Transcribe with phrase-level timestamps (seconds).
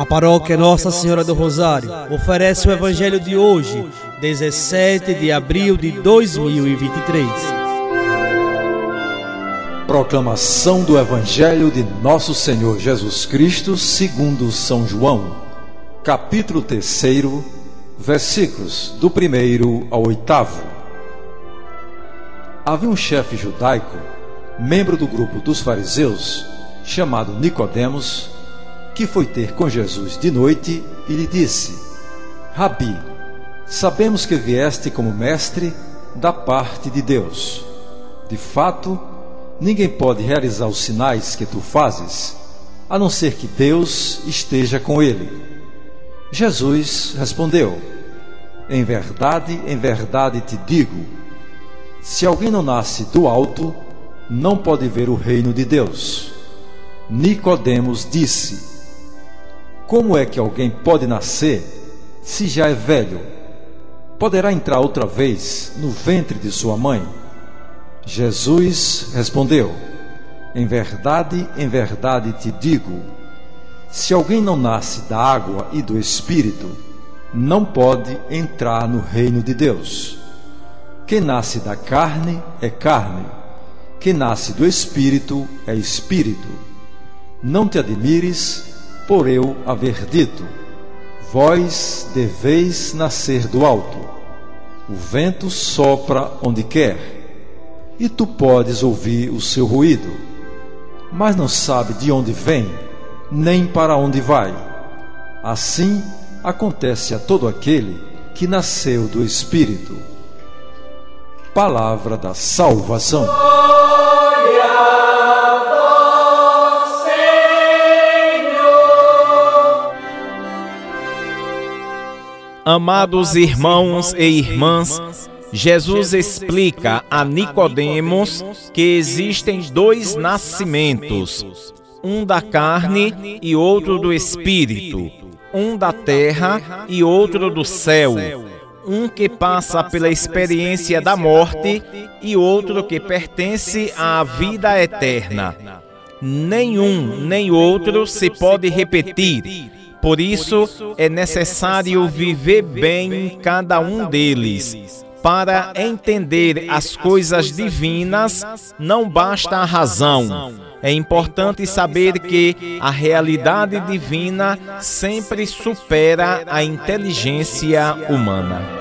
[0.00, 3.86] A paróquia Nossa Senhora do Rosário oferece o Evangelho de hoje,
[4.18, 7.28] 17 de abril de 2023.
[9.86, 15.36] Proclamação do Evangelho de Nosso Senhor Jesus Cristo, segundo São João,
[16.02, 17.02] capítulo 3,
[17.98, 20.32] versículos do 1 ao 8.
[22.64, 23.98] Havia um chefe judaico,
[24.58, 26.46] membro do grupo dos fariseus,
[26.82, 28.39] chamado Nicodemos,
[29.00, 31.74] que foi ter com Jesus de noite e lhe disse:
[32.52, 32.94] Rabi,
[33.66, 35.72] sabemos que vieste como mestre
[36.16, 37.64] da parte de Deus.
[38.28, 39.00] De fato,
[39.58, 42.36] ninguém pode realizar os sinais que tu fazes,
[42.90, 45.30] a não ser que Deus esteja com ele.
[46.30, 47.80] Jesus respondeu:
[48.68, 51.06] Em verdade, em verdade te digo,
[52.02, 53.74] se alguém não nasce do alto,
[54.28, 56.32] não pode ver o reino de Deus.
[57.08, 58.69] Nicodemos disse:
[59.90, 61.64] como é que alguém pode nascer
[62.22, 63.20] se já é velho?
[64.20, 67.04] Poderá entrar outra vez no ventre de sua mãe?
[68.06, 69.74] Jesus respondeu:
[70.54, 73.00] Em verdade, em verdade te digo:
[73.90, 76.70] se alguém não nasce da água e do espírito,
[77.34, 80.20] não pode entrar no reino de Deus.
[81.04, 83.26] Quem nasce da carne é carne,
[83.98, 86.46] quem nasce do espírito é espírito.
[87.42, 88.69] Não te admires
[89.10, 90.46] por eu haver dito:
[91.32, 93.98] Vós deveis nascer do alto.
[94.88, 96.96] O vento sopra onde quer,
[97.98, 100.08] e tu podes ouvir o seu ruído,
[101.10, 102.70] mas não sabe de onde vem,
[103.32, 104.54] nem para onde vai.
[105.42, 106.00] Assim
[106.44, 108.00] acontece a todo aquele
[108.36, 109.96] que nasceu do Espírito.
[111.52, 113.26] Palavra da salvação.
[122.64, 131.72] Amados irmãos e irmãs, Jesus explica a Nicodemos que existem dois nascimentos,
[132.04, 135.10] um da carne e outro do espírito,
[135.54, 138.14] um da terra e outro do céu,
[138.86, 141.82] um que passa pela experiência da morte
[142.20, 145.56] e outro que pertence à vida eterna.
[146.20, 155.04] Nenhum nem outro se pode repetir por isso, é necessário viver bem cada um deles.
[155.22, 160.54] Para entender as coisas divinas, não basta a razão.
[160.82, 168.79] É importante saber que a realidade divina sempre supera a inteligência humana.